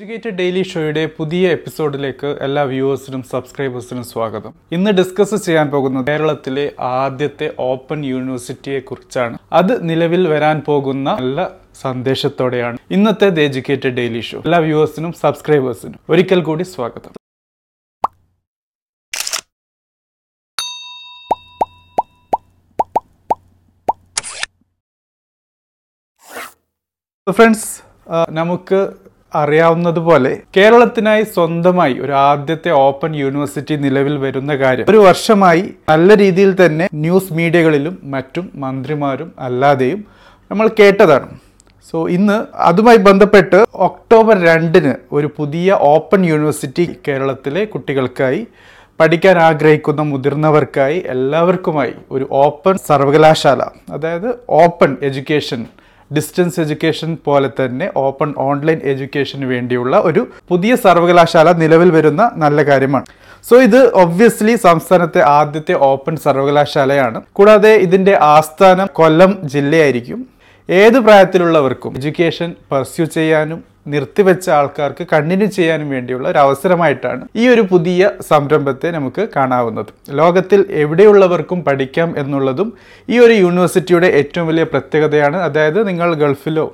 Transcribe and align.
Educated 0.00 0.36
daily 0.38 0.62
ഷോയുടെ 0.62 1.06
പുതിയ 1.06 1.52
എപ്പിസോഡിലേക്ക് 1.52 2.26
എല്ലാ 2.26 2.62
വ്യൂവേഴ്സിനും 2.62 3.22
സബ്സ്ക്രൈബേഴ്സിനും 3.22 4.04
സ്വാഗതം. 4.04 4.54
ഇന്ന് 4.72 4.90
ഡിസ്കസ് 4.90 5.34
ചെയ്യാൻ 5.34 5.70
പോകുന്നത് 5.70 6.06
കേരളത്തിലെ 6.06 6.72
ആദ്യത്തെ 6.80 7.54
ഓപ്പൺ 7.58 8.04
യൂണിവേഴ്സിറ്റിയെ 8.04 8.78
കുറിച്ചാണ്. 8.80 9.38
അത് 9.52 9.88
നിലവിൽ 9.88 10.28
വരാൻ 10.28 10.62
പോകുന്ന 10.66 11.14
നല്ല 11.20 11.50
സന്ദേശത്തോടെയാണ്. 11.80 12.78
ഇന്നത്തെ 12.90 13.28
ദ 13.28 13.40
എഡ്യൂക്കേറ്റഡ് 13.40 13.88
ഡെയിലി 13.88 14.20
ഷോ. 14.20 14.38
എല്ലാ 14.38 14.58
വ്യൂവേഴ്സിനും 14.58 15.12
സബ്സ്ക്രൈബേഴ്സിനും 15.12 16.00
ഒരിക്കൽ 16.08 16.42
കൂടി 16.42 16.62
സ്വാഗതം. 16.62 17.12
ഫ്രണ്ട്സ് 27.32 27.82
നമുക്ക് 28.30 29.09
അറിയാവുന്നതുപോലെ 29.40 30.32
കേരളത്തിനായി 30.56 31.24
സ്വന്തമായി 31.34 31.94
ഒരു 32.04 32.14
ആദ്യത്തെ 32.30 32.70
ഓപ്പൺ 32.86 33.10
യൂണിവേഴ്സിറ്റി 33.22 33.76
നിലവിൽ 33.84 34.16
വരുന്ന 34.24 34.54
കാര്യം. 34.62 34.88
ഒരു 34.92 35.00
വർഷമായി 35.08 35.64
നല്ല 35.92 36.16
രീതിയിൽ 36.22 36.50
തന്നെ 36.62 36.88
ന്യൂസ് 37.04 37.36
മീഡിയകളിലും 37.40 37.94
മറ്റും 38.14 38.46
മന്ത്രിമാരും 38.64 39.30
അല്ലാതെയും 39.48 40.00
നമ്മൾ 40.50 40.68
കേട്ടതാണ്. 40.80 41.30
സോ 41.88 41.98
ഇന്ന് 42.16 42.38
അതുമായി 42.68 42.98
ബന്ധപ്പെട്ട് 43.06 43.58
ഒക്ടോബർ 43.86 44.36
രണ്ടിന് 44.48 44.92
ഒരു 45.12 45.28
പുതിയ 45.38 45.78
ഓപ്പൺ 45.94 46.20
യൂണിവേഴ്സിറ്റി 46.30 46.84
കേരളത്തിലെ 47.08 47.64
കുട്ടികൾക്കായി 47.64 48.42
പഠിക്കാൻ 49.00 49.36
ആഗ്രഹിക്കുന്ന 49.38 50.02
മുതിർന്നവർക്കായി 50.02 50.98
എല്ലാവർക്കുമായി 51.14 51.92
ഒരു 52.10 52.24
ഓപ്പൺ 52.44 52.74
സർവകലാശാല 52.88 53.62
അതായത് 53.94 54.28
ഓപ്പൺ 54.62 54.90
എഡ്യൂക്കേഷൻ 55.02 55.60
ഡിസ്റ്റൻസ് 56.16 56.60
എഡ്യൂക്കേഷൻ 56.60 57.10
പോലെ 57.26 57.50
തന്നെ 57.60 57.86
ഓപ്പൺ 57.96 58.34
ഓൺലൈൻ 58.38 58.78
എഡ്യൂക്കേഷന് 58.92 59.44
വേണ്ടിയുള്ള 59.44 59.96
ഒരു 60.08 60.22
പുതിയ 60.48 60.76
സർവകലാശാല 60.76 61.52
നിലവിൽ 61.62 61.90
വരുന്ന 61.90 62.30
നല്ല 62.36 62.62
കാര്യമാണ്. 62.62 63.06
സോ 63.48 63.56
ഇത് 63.66 63.80
ഒബ്വിയസ്ലി 64.02 64.54
സംസ്ഥാനത്തെ 64.66 65.20
ആദ്യത്തെ 65.38 65.74
ഓപ്പൺ 65.92 66.16
സർവകലാശാലയാണ്. 66.16 67.20
കൂടാതെ 67.32 67.72
ഇതിന്റെ 67.86 68.14
ആസ്ഥാനം 68.36 68.88
കൊല്ലം 68.92 69.32
ജില്ലയായിരിക്കും. 69.54 70.20
ഏത് 70.68 70.98
പ്രായത്തിലുള്ളവർക്കും 70.98 71.92
എഡ്യൂക്കേഷൻ 71.96 72.50
പെർസ്യൂ 72.72 73.04
ചെയ്യാനും 73.16 73.60
നിർത്തിവെച്ച 73.92 74.46
ആൾക്കാർക്ക് 74.58 75.04
കണ്ടിന്യൂ 75.12 75.48
ചെയ്യാനും 75.56 75.88
വേണ്ടിയുള്ള 75.94 76.26
ഒരു 76.28 76.40
അവസരമായിട്ടാണ് 76.44 77.22
ഈ 77.40 77.46
ഒരു 77.54 77.62
പുതിയ 77.72 78.10
സംരംഭത്തെ 78.30 78.90
നമുക്ക് 78.96 79.22
കാണാവുന്നത്. 79.36 79.90
ലോകത്തിൽ 80.20 80.60
എവിടെയുള്ളവർക്കും 80.82 81.62
പഠിക്കാം 81.68 82.10
എന്നുള്ളതും 82.22 82.68
ഈ 83.08 83.18
ഒരു 83.26 83.36
യൂണിവേഴ്സിറ്റിയുടെ 83.44 84.10
ഏറ്റവും 84.20 84.46
വലിയ 84.50 84.66
പ്രത്യേകതയാണ്. 84.74 85.38
അതായത് 85.48 85.80
നിങ്ങൾ 85.88 86.10
ഗൾഫിലോ 86.24 86.66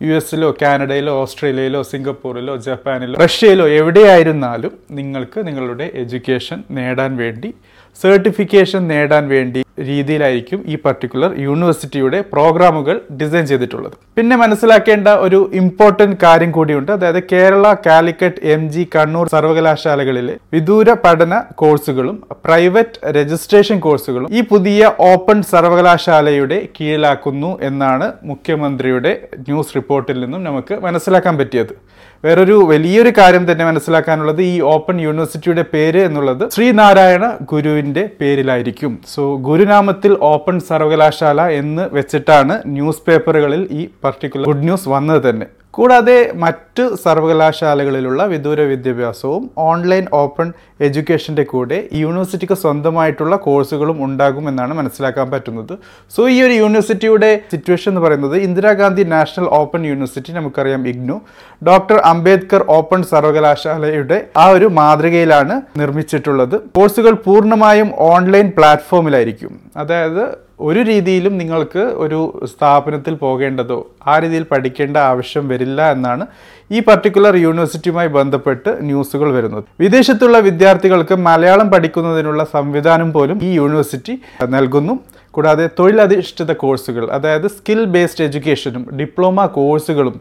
യു 0.00 0.12
എസിലോ 0.16 0.48
കാനഡയിലോ 0.62 1.12
ഓസ്ട്രേലിയയിലോ 1.22 1.80
സിംഗപ്പൂരിലോ 1.92 2.56
ജപ്പാനിലോ 2.66 3.16
റഷ്യയിലോ 3.24 3.66
എവിടെയായിരുന്നാലും 3.78 4.72
നിങ്ങൾക്ക് 4.98 5.38
നിങ്ങളുടെ 5.48 5.86
എഡ്യൂക്കേഷൻ 6.02 6.58
നേടാൻ 6.70 7.10
വേണ്ടി 7.16 7.50
സർട്ടിഫിക്കേഷൻ 8.00 8.82
നേടാൻ 8.88 9.24
വേണ്ടി 9.28 9.62
രീതിയിലായിരിക്കും 9.88 10.60
ഈ 10.66 10.76
പർട്ടിക്കുലർ 10.84 11.30
യൂണിവേഴ്സിറ്റിയുടെ 11.38 12.20
പ്രോഗ്രാമുകൾ 12.32 13.00
ഡിസൈൻ 13.20 13.46
ചെയ്തിട്ടുള്ളത്. 13.46 13.92
പിന്നെ 14.16 14.36
മനസ്സിലാക്കേണ്ട 14.36 15.08
ഒരു 15.08 15.50
ഇമ്പോർട്ടന്റ് 15.54 16.16
കാര്യം 16.22 16.52
കൂടിയുണ്ട്. 16.52 16.92
അതായത് 16.92 17.20
കേരള 17.32 17.74
കാലിക്കറ്റ് 17.86 18.44
എം 18.54 18.70
ജി 18.72 18.88
കണ്ണൂർ 18.96 19.28
സർവകലാശാലകളിലെ 19.28 20.36
വിദൂര 20.54 20.92
പഠന 21.04 21.42
കോഴ്സുകളും 21.54 22.16
പ്രൈവറ്റ് 22.44 23.12
രജിസ്ട്രേഷൻ 23.18 23.80
കോഴ്സുകളും 23.80 24.28
ഈ 24.30 24.40
പുതിയ 24.40 24.90
ഓപ്പൺ 24.98 25.42
സർവകലാശാലയുടെ 25.42 26.68
കീഴിലാക്കുന്നു 26.80 27.58
എന്നാണ് 27.62 28.12
മുഖ്യമന്ത്രിയുടെ 28.24 29.12
ന്യൂസ് 29.48 29.76
റിപ്പോർട്ടിൽ 29.76 30.20
നിന്നും 30.20 30.44
നമുക്ക് 30.44 30.74
മനസ്സിലാക്കാൻ 30.74 31.38
പറ്റിയത്. 31.38 31.74
വേറൊരു 32.24 32.54
വലിയൊരു 32.68 33.12
കാര്യം 33.18 33.52
തന്നെ 33.52 33.64
മനസ്സിലാക്കാനുള്ളത് 33.64 34.40
ഈ 34.42 34.60
ഓപ്പൺ 34.60 35.00
യൂണിവേഴ്സിറ്റിയുടെ 35.00 35.64
പേര് 35.72 36.00
എന്നുള്ളത് 36.04 36.50
ശ്രീനാരായണ 36.54 37.24
ഗുരുവിന്റെ 37.52 38.02
പേരിലായിരിക്കും. 38.20 38.98
സോ 39.08 39.22
ഗുരുനാമത്തിൽ 39.68 40.12
ഓപ്പൺ 40.28 40.56
സർവകലാശാല 40.66 41.40
എന്ന് 41.56 41.84
വെച്ചിട്ടാണ് 41.96 42.54
ന്യൂസ് 42.76 43.02
പേപ്പറുകളിൽ 43.06 43.62
ഈ 43.78 43.82
പർട്ടിക്കുലർ 44.04 44.46
ഗുഡ് 44.48 44.64
ന്യൂസ് 44.68 44.88
വന്നത് 44.92 45.20
തന്നെ. 45.26 45.46
കൂടാതെ 45.76 46.14
മറ്റ് 46.44 46.67
സർവകലാശാലകളിലുള്ള 46.82 48.24
വിദൂര 48.24 48.60
വിദ്യാഭ്യാസവും 48.60 49.50
ഓൺലൈൻ 49.58 50.06
ഓപ്പൺ 50.12 50.52
എഡ്യൂക്കേഷന്റെ 50.80 51.42
കൂടെ 51.42 51.88
യൂണിവേഴ്സിറ്റിക്ക് 51.92 52.54
സ്വന്തമായിട്ടുള്ള 52.54 53.36
കോഴ്സുകളും 53.36 54.04
ഉണ്ടാകുമെന്നാണ് 54.04 54.74
മനസ്സിലാക്കാൻ 54.74 55.30
പറ്റുന്നത്. 55.30 55.78
സോ 56.16 56.28
ഈ 56.28 56.42
ഒരു 56.42 56.52
യൂണിവേഴ്സിറ്റിയുടെ 56.52 57.40
സിറ്റുവേഷൻ 57.52 57.90
എന്ന് 57.90 58.00
പറയുന്നത് 58.00 58.36
ഇന്ദിരാഗാന്ധി 58.36 59.02
നാഷണൽ 59.02 59.48
ഓപ്പൺ 59.60 59.86
യൂണിവേഴ്സിറ്റി 59.86 60.32
നമുക്കറിയാം 60.32 60.88
ഇഗ്നു. 60.88 61.20
ഡോക്ടർ 61.66 61.96
അംബേദ്കർ 61.96 62.64
ഓപ്പൺ 62.68 63.02
സർവകലാശാലയുടെ 63.02 64.24
ആ 64.36 64.48
ഒരു 64.48 64.64
മാതൃകയിലാണ് 64.64 65.62
നിർമ്മിച്ചിട്ടുള്ളത്. 65.78 66.58
കോഴ്സുകൾ 66.58 67.12
പൂർണമായും 67.12 67.90
ഓൺലൈൻ 67.98 68.52
പ്ലാറ്റ്ഫോമിലായിരിക്കും. 68.56 69.60
അതായത് 69.76 70.48
ഒരു 70.60 70.80
രീതിയിലും 70.80 71.38
നിങ്ങൾക്ക് 71.38 71.78
ഒരു 71.78 72.46
സ്ഥാപനത്തിൽ 72.52 73.14
പോകേണ്ടതോ 73.14 73.88
ആ 74.06 74.18
രീതിയിൽ 74.18 74.42
പഠിക്കേണ്ട 74.42 74.96
ആവശ്യം 74.96 75.48
വരില്ല 75.48 75.92
എന്നാണ് 75.92 76.26
ഈ 76.70 76.80
പർട്ടിക്കുലർ 76.80 77.34
യൂണിവേഴ്സിറ്റിയുമായി 77.44 78.10
ബന്ധപ്പെട്ട് 78.16 78.70
ന്യൂസുകൾ 78.88 79.28
വരുന്നത് 79.36 79.64
വിദേശത്തുള്ള 79.80 80.38
വിദ്യാർത്ഥികൾക്ക് 80.48 81.14
മലയാളം 81.28 81.70
പഠിക്കുന്നതിനുള്ള 81.70 82.44
സംവിധാനം 82.56 83.12
പോലും 83.12 83.38
ഈ 83.42 83.52
യൂണിവേഴ്സിറ്റി 83.60 84.16
നൽകുന്നു. 84.56 84.96
കൂടാതെ 85.34 85.64
തൊഴിലധിഷ്ഠിത 85.78 86.52
കോഴ്സുകൾ 86.52 87.04
അതായത് 87.16 87.48
സ്കിൽ 87.48 87.80
ബേസ്ഡ് 87.94 88.24
എഡ്യൂക്കേഷനും 88.24 88.84
ഡിപ്ലോമ 89.00 89.46
കോഴ്സുകളും 89.56 90.16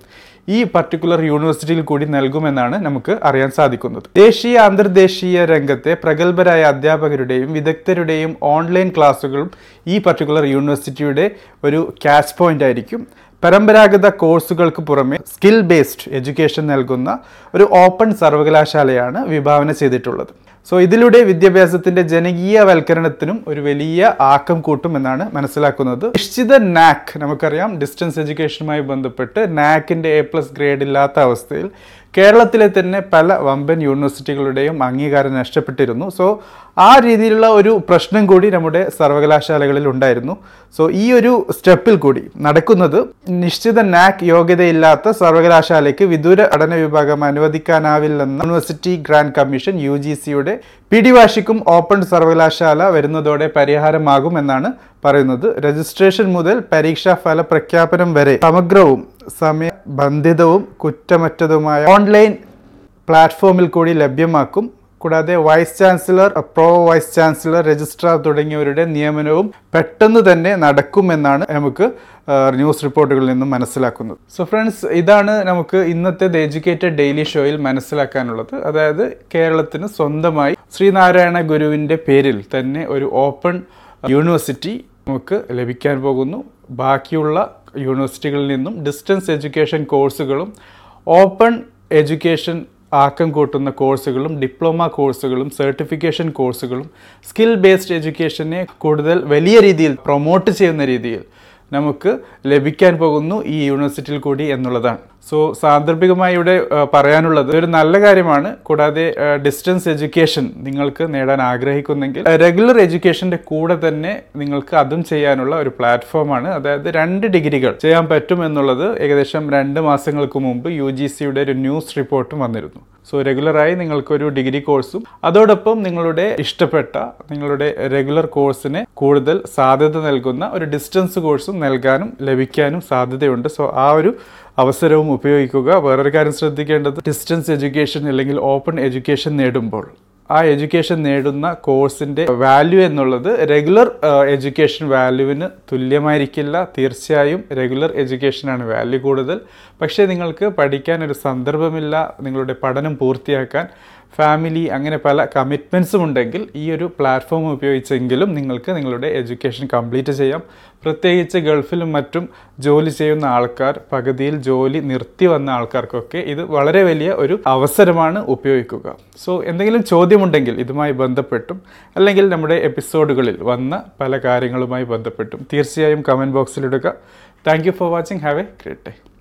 ഈ 0.55 0.59
പർട്ടിക്കുലർ 0.63 1.21
യൂണിവേഴ്സിറ്റിയിൽ 1.29 1.81
കൂടി 1.81 2.05
നൽകുമെന്നാണ് 2.05 2.75
നമുക്ക് 2.85 3.13
അറിയാൻ 3.29 3.49
സാധിക്കുന്നത്. 3.55 4.03
ദേശീയ 4.15 4.57
അന്തർദേശീയ 4.69 5.45
രംഗത്തെ 5.45 5.93
പ്രഗത്ഭരായ 6.03 6.61
അധ്യാപകരുടെയും 6.73 7.49
വിദഗ്ധരുടെയും 7.53 8.31
ഓൺലൈൻ 8.55 8.89
ക്ലാസ്സുകളും 8.97 9.49
ഈ 9.87 9.97
പർട്ടിക്കുലർ 9.97 10.45
യൂണിവേഴ്സിറ്റിയുടെ 10.55 11.25
ഒരു 11.63 11.81
ക്യാച്ച് 12.03 12.35
പോയിന്റ് 12.37 12.65
ആയിരിക്കും. 12.67 13.01
പരമ്പരാഗത 13.43 14.07
കോഴ്സുകൾക്ക് 14.09 14.81
പുറമെ 14.81 15.17
സ്കിൽ 15.35 15.61
ബേസ്ഡ് 15.61 16.13
എഡ്യൂക്കേഷൻ 16.13 16.67
നൽകുന്ന 16.67 17.19
ഒരു 17.55 17.69
ഓപ്പൺ 17.71 18.15
സർവകലാശാലയാണ് 18.15 19.25
വിഭാവന 19.27 19.71
ചെയ്തിട്ടുള്ളത്. 19.71 20.27
സോ 20.69 20.79
ഇതിലൂടെ 20.81 21.19
വിദ്യാഭ്യാസത്തിന്റെ 21.23 22.01
ജനകീയവൽക്കരണത്തിനും 22.01 23.43
ഒരു 23.47 23.61
വലിയ 23.61 24.13
ആക്കം 24.21 24.61
കൂട്ടും 24.61 24.97
എന്നാണ് 24.97 25.35
മനസ്സിലാക്കുന്നത്. 25.35 26.05
നിശ്ചിത 26.05 26.57
നാക്ക് 26.57 27.19
നമുക്കറിയാം. 27.19 27.79
ഡിസ്റ്റൻസ് 27.79 28.19
എഡ്യൂക്കേഷനുമായി 28.19 28.81
ബന്ധപ്പെട്ട് 28.81 29.57
നാക്കിന്റെ 29.57 30.09
എ 30.09 30.21
പ്ലസ് 30.21 30.53
ഗ്രേഡ് 30.53 30.81
ഇല്ലാത്ത 30.81 31.19
അവസ്ഥയിൽ 31.19 31.69
കേരളത്തിലെ 32.17 32.67
തന്നെ 32.77 32.99
പല 33.13 33.33
വമ്പൻ 33.47 33.79
യൂണിവേഴ്സിറ്റികളുടെയും 33.87 34.77
അംഗീകാരം 34.87 35.33
നഷ്ടപ്പെട്ടിരുന്നു. 35.41 36.05
സോ 36.17 36.27
ആ 36.87 36.91
രീതിയിലുള്ള 37.05 37.47
ഒരു 37.59 37.71
പ്രശ്നം 37.89 38.23
കൂടി 38.31 38.47
നമ്മുടെ 38.55 38.81
സർവകലാശാലകളിൽ 38.99 39.85
ഉണ്ടായിരുന്നു. 39.91 40.33
സോ 40.77 40.83
ഈ 41.03 41.05
ഒരു 41.19 41.33
സ്റ്റെപ്പിൽ 41.57 41.95
കൂടി 42.05 42.23
നടക്കുന്നത് 42.47 42.99
നിശ്ചിത 43.43 43.81
നാക് 43.95 44.23
യോഗ്യതയില്ലാത്ത 44.33 45.13
സർവകലാശാലയ്ക്ക് 45.21 46.07
വിദൂര 46.13 46.41
പഠന 46.53 46.75
വിഭാഗം 46.83 47.23
അനുവദിക്കാനാവില്ലെന്ന 47.29 48.41
university 48.43 48.93
grant 49.07 49.35
commission 49.37 49.75
U 49.87 49.95
G 50.05 50.13
സിയുടെ 50.23 50.55
പിടിവാശിക്കും 50.91 51.57
ഓപ്പൺ 51.77 52.01
സർവകലാശാല 52.11 52.83
വരുന്നതോടെ 52.95 53.47
പരിഹാരമാകും 53.57 54.35
എന്നാണ് 54.41 54.69
പറയുന്നത് 55.05 55.47
രജിസ്ട്രേഷൻ 55.65 56.27
മുതൽ 56.37 56.57
പരീക്ഷാ 56.71 57.13
ഫല 57.23 57.41
പ്രഖ്യാപനം 57.41 58.09
വരെ 58.17 58.35
സമഗ്രവും 58.45 59.01
സമയബന്ധിതവും 59.39 60.63
കുറ്റമറ്റതുമായ 60.83 61.83
ഓൺലൈൻ 61.95 62.33
പ്ലാറ്റ്ഫോമിൽ 63.09 63.67
കൂടി 63.67 63.91
ലഭ്യമാക്കും. 64.03 64.65
കൂടാതെ 65.03 65.35
vice 65.47 65.75
chancellor 65.79 66.29
pro 66.55 66.69
vice 66.85 67.11
chancellor 67.15 67.61
registrar 67.71 68.15
തുടങ്ങിയവരുടെ 68.17 68.83
നിയമനവും 68.93 69.47
പെട്ടെന്ന് 69.73 70.21
തന്നെ 70.31 70.51
നടക്കുമെന്നാണ് 70.63 71.45
നമുക്ക് 71.51 71.85
ന്യൂസ് 72.59 72.83
റിപ്പോർട്ടുകളിൽ 72.85 73.29
നിന്നും 73.31 73.49
മനസ്സിലാക്കുന്നത്. 73.55 74.17
സോ 74.35 74.43
ഫ്രണ്ട്സ് 74.43 74.87
ഇതാണ് 75.01 75.33
നമുക്ക് 75.49 75.77
ഇന്നത്തെ 75.93 76.27
ദ 76.27 76.37
എഡ്യൂക്കേറ്റഡ് 76.45 76.95
ഡെയിലി 77.01 77.23
ഷോയിൽ 77.23 77.57
മനസ്സിലാക്കാനുള്ളത്. 77.67 78.55
അതായത് 78.69 79.03
കേരളത്തിന് 79.35 79.87
സ്വന്തമായി 79.97 80.55
ശ്രീനാരായണ 80.77 81.41
ഗുരുവിന്റെ 81.51 81.97
പേരിൽ 82.07 82.39
തന്നെ 82.55 82.83
ഒരു 82.95 83.09
ഓപ്പൺ 83.25 83.57
യൂണിവേഴ്സിറ്റി 84.03 84.73
നമുക്ക് 85.07 85.43
ലഭിക്കാൻ 85.51 86.01
പോകുന്നു. 86.01 86.43
ബാക്കിയുള്ള 86.69 87.37
യൂണിവേഴ്സിറ്റികളിൽ 87.77 88.47
നിന്നും 88.47 88.83
ഡിസ്റ്റൻസ് 88.85 89.31
എഡ്യൂക്കേഷൻ 89.31 89.83
കോഴ്സുകളും 89.83 90.53
ഓപ്പൺ 91.07 91.63
എഡ്യൂക്കേഷൻ 91.91 92.65
ആക്കം 92.93 93.31
കൂട്ടുന്ന 93.31 93.69
കോഴ്സുകളും 93.69 94.41
ഡിപ്ലോമ 94.41 94.87
കോഴ്സുകളും 94.87 95.49
സർട്ടിഫിക്കേഷൻ 95.49 96.29
കോഴ്സുകളും 96.29 96.89
സ്കിൽ 97.29 97.55
ബേസ്ഡ് 97.55 97.95
എഡ്യൂക്കേഷനെ 97.95 98.67
കൂടുതൽ 98.77 99.23
വലിയ 99.25 99.59
രീതിയിൽ 99.59 99.97
പ്രൊമോട്ട് 100.05 100.51
ചെയ്യുന്ന 100.51 100.85
രീതിയിൽ 100.85 101.23
നമുക്ക് 101.71 102.19
ലഭിക്കാൻ 102.45 102.97
പോകുന്നു 102.97 103.43
ഈ 103.45 103.65
യൂണിവേഴ്സിറ്റിയിൽ 103.65 104.19
കൂടി 104.19 104.43
എന്നുള്ളതാണ്. 104.43 104.97
സോ 105.29 105.37
സാന്ദർഭികമായി 105.61 106.35
ഇവിടെ 106.37 106.55
പറയാനുള്ളത് 106.93 107.51
ഒരു 107.59 107.67
നല്ല 107.77 108.01
കാര്യമാണ്. 108.03 108.49
കൂടാതെ 108.67 109.05
ഡിസ്റ്റൻസ് 109.45 109.89
എഡ്യൂക്കേഷൻ 109.93 110.45
നിങ്ങൾക്ക് 110.67 111.03
നേടാൻ 111.15 111.41
ആഗ്രഹിക്കുന്നെങ്കിൽ 111.51 112.23
റെഗുലർ 112.45 112.77
എഡ്യൂക്കേഷന്റെ 112.85 113.39
കൂടെ 113.51 113.77
തന്നെ 113.87 114.13
നിങ്ങൾക്ക് 114.41 114.75
അതും 114.83 115.01
ചെയ്യാനുള്ള 115.11 115.55
ഒരു 115.63 115.73
പ്ലാറ്റ്ഫോമാണ് 115.79 116.49
അതായത് 116.57 116.89
രണ്ട് 116.99 117.25
ഡിഗ്രികൾ 117.35 117.73
ചെയ്യാൻ 117.85 118.05
പറ്റും 118.11 118.41
എന്നുള്ളത് 118.45 118.87
ഏകദേശം 119.05 119.43
രണ്ട് 119.57 119.79
മാസങ്ങൾക്ക് 119.89 120.39
മുമ്പ് 120.47 120.69
യു 120.79 120.89
ജി 120.99 121.09
സിയുടെ 121.15 121.41
ഒരു 121.47 121.55
ന്യൂസ് 121.65 121.97
റിപ്പോർട്ടും 121.97 122.39
വന്നിരുന്നു. 122.45 122.81
സോ 123.09 123.21
റെഗുലറായി 123.27 123.73
നിങ്ങൾക്കൊരു 123.81 124.29
ഡിഗ്രി 124.37 124.59
കോഴ്സും 124.59 125.01
അതോടൊപ്പം 125.27 125.75
നിങ്ങളുടെ 125.83 126.25
ഇഷ്ടപ്പെട്ട 126.43 126.95
നിങ്ങളുടെ 127.31 127.67
റെഗുലർ 127.93 128.25
കോഴ്സിന് 128.37 128.81
കൂടുതൽ 129.01 129.37
സാധ്യത 129.55 129.97
നൽകുന്ന 130.07 130.45
ഒരു 130.53 130.65
ഡിസ്റ്റൻസ് 130.73 131.19
കോഴ്സും 131.25 131.55
നൽകാനും 131.59 132.09
ലഭിക്കാനും 132.29 132.81
സാധ്യതയുണ്ട്. 132.91 133.47
സോ 133.57 133.65
ആ 133.85 133.87
ഒരു 133.91 134.11
അവസരവും 134.57 135.11
ഉപയോഗിക്കുക. 135.11 135.75
വേറൊരു 135.75 136.09
കാര്യം 136.09 136.33
ശ്രദ്ധിക്കേണ്ടത് 136.33 136.99
ഡിസ്റ്റൻസ് 137.07 137.51
എഡ്യൂക്കേഷൻ 137.51 138.07
അല്ലെങ്കിൽ 138.07 138.39
ഓപ്പൺ 138.39 138.79
എഡ്യൂക്കേഷൻ 138.79 139.37
നേടുമ്പോൾ. 139.37 139.91
ആ 140.31 140.43
എഡ്യൂക്കേഷൻ 140.43 141.03
നേടുന്ന 141.03 141.53
കോഴ്സിന്റെ 141.53 142.25
വാല്യൂ 142.31 142.81
എന്നുള്ളത് 142.81 143.49
റെഗുലർ 143.49 143.91
എഡ്യൂക്കേഷൻ 144.27 144.89
വാല്യൂവിന് 144.89 145.47
തുല്യമായിരിക്കില്ല. 145.71 146.67
തീർച്ചയായും 146.77 147.43
റെഗുലർ 147.57 147.91
എഡ്യൂക്കേഷനാണ് 147.91 148.69
വാല്യൂ 148.69 148.99
കൂടുതൽ. 148.99 149.39
പക്ഷേ 149.81 150.05
നിങ്ങൾക്ക് 150.05 150.45
പഠിക്കാൻ 150.45 151.05
ഒരു 151.05 151.13
സന്ദർഭമില്ല. 151.13 152.13
നിങ്ങളുടെ 152.21 152.55
പഠനം 152.63 152.97
പൂർത്തിയാക്കാൻ 152.97 153.67
ഫാമിലി 154.15 154.65
അങ്ങനെ 154.65 154.97
പല 154.97 155.25
കമ്മിറ്റ്മെന്റ്സും 155.35 156.03
ഉണ്ടെങ്കിൽ 156.03 156.47
ഈ 156.55 156.71
ഒരു 156.71 156.91
പ്ലാറ്റ്ഫോം 156.99 157.51
ഉപയോഗിച്ചെങ്കിലും 157.51 158.33
നിങ്ങൾക്ക് 158.33 158.77
നിങ്ങളുടെ 158.77 159.07
എഡ്യൂക്കേഷൻ 159.07 159.67
കംപ്ലീറ്റ് 159.73 160.11
ചെയ്യാം. 160.11 160.41
പ്രത്യേകിച്ച് 160.83 161.37
ഗൾഫിലും 161.37 161.91
മറ്റും 161.91 162.29
ജോലി 162.59 162.89
ചെയ്യുന്ന 162.89 163.25
ആൾക്കാർ 163.25 163.79
പകുതിയിൽ 163.93 164.35
ജോലി 164.35 164.79
നിർത്തി 164.79 165.25
വന്ന 165.25 165.49
ആൾക്കാർക്കൊക്കെ 165.49 166.17
ഇത് 166.17 166.43
വളരെ 166.43 166.83
വലിയ 166.83 167.11
ഒരു 167.11 167.39
അവസരമാണ് 167.47 168.25
ഉപയോഗിക്കുക. 168.25 168.95
സോ 169.17 169.43
എന്തെങ്കിലും 169.43 169.83
ചോദ്യമുണ്ടെങ്കിൽ 169.83 170.59
ഇതുമായി 170.59 170.91
ബന്ധപ്പെട്ടും 170.91 171.61
അല്ലെങ്കിൽ 171.95 172.29
നമ്മുടെ 172.29 172.55
എപ്പിസോഡുകളിൽ 172.55 173.37
വന്ന 173.41 173.83
പല 173.99 174.17
കാര്യങ്ങളുമായി 174.17 174.83
ബന്ധപ്പെട്ടും 174.83 175.47
തീർച്ചയായും 175.53 176.03
comment 176.09 176.33
ബോക്സിലിടുക 176.33 176.93
thank 177.47 177.67
you 177.67 177.71
for 177.71 177.91
watching 177.91 178.19
have 178.19 178.39
a 178.39 178.43
great 178.43 178.81
day 178.87 179.16